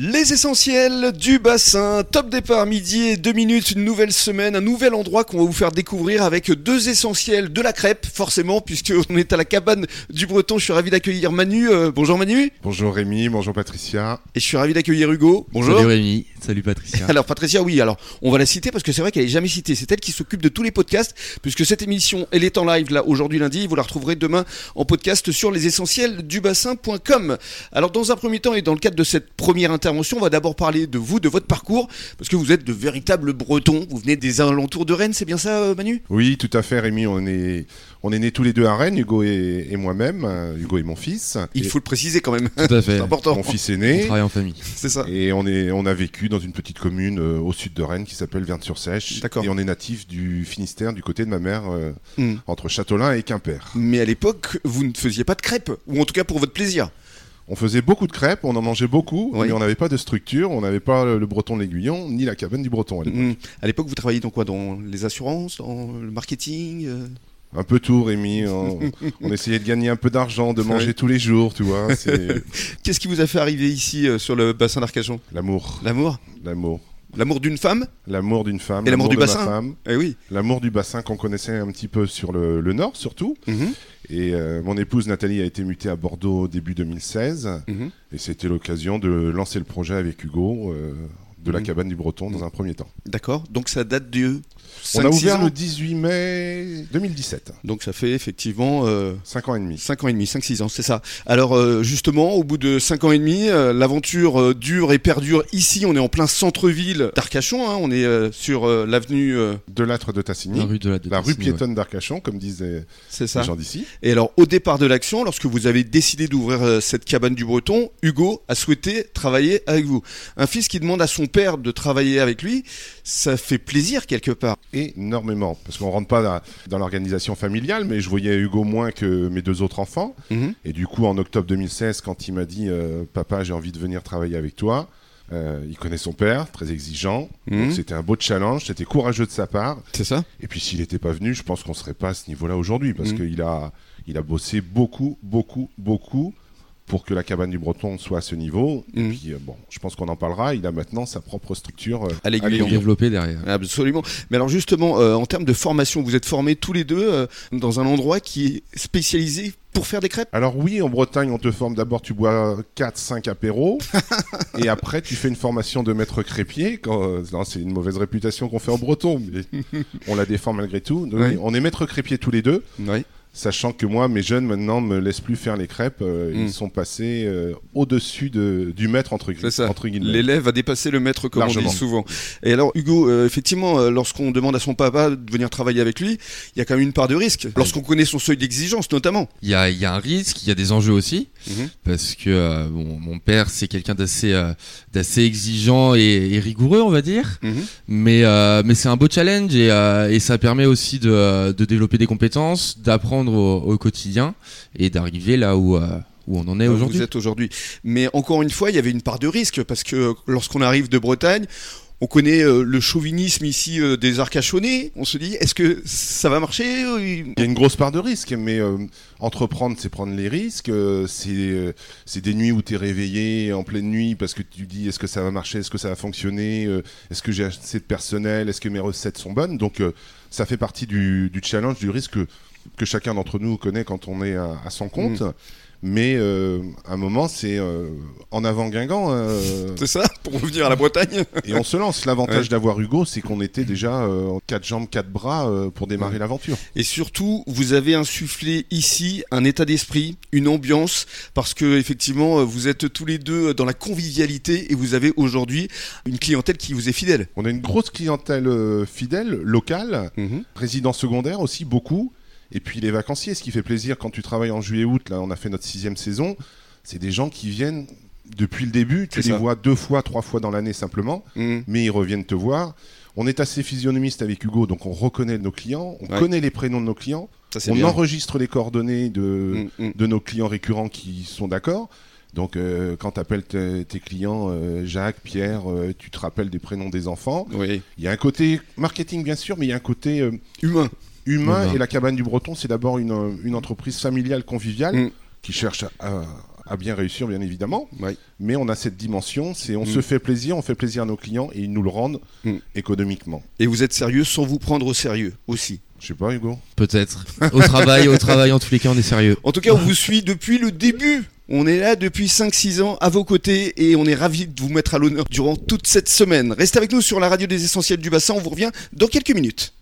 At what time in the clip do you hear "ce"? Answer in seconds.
142.14-142.28, 148.20-148.34, 263.34-263.42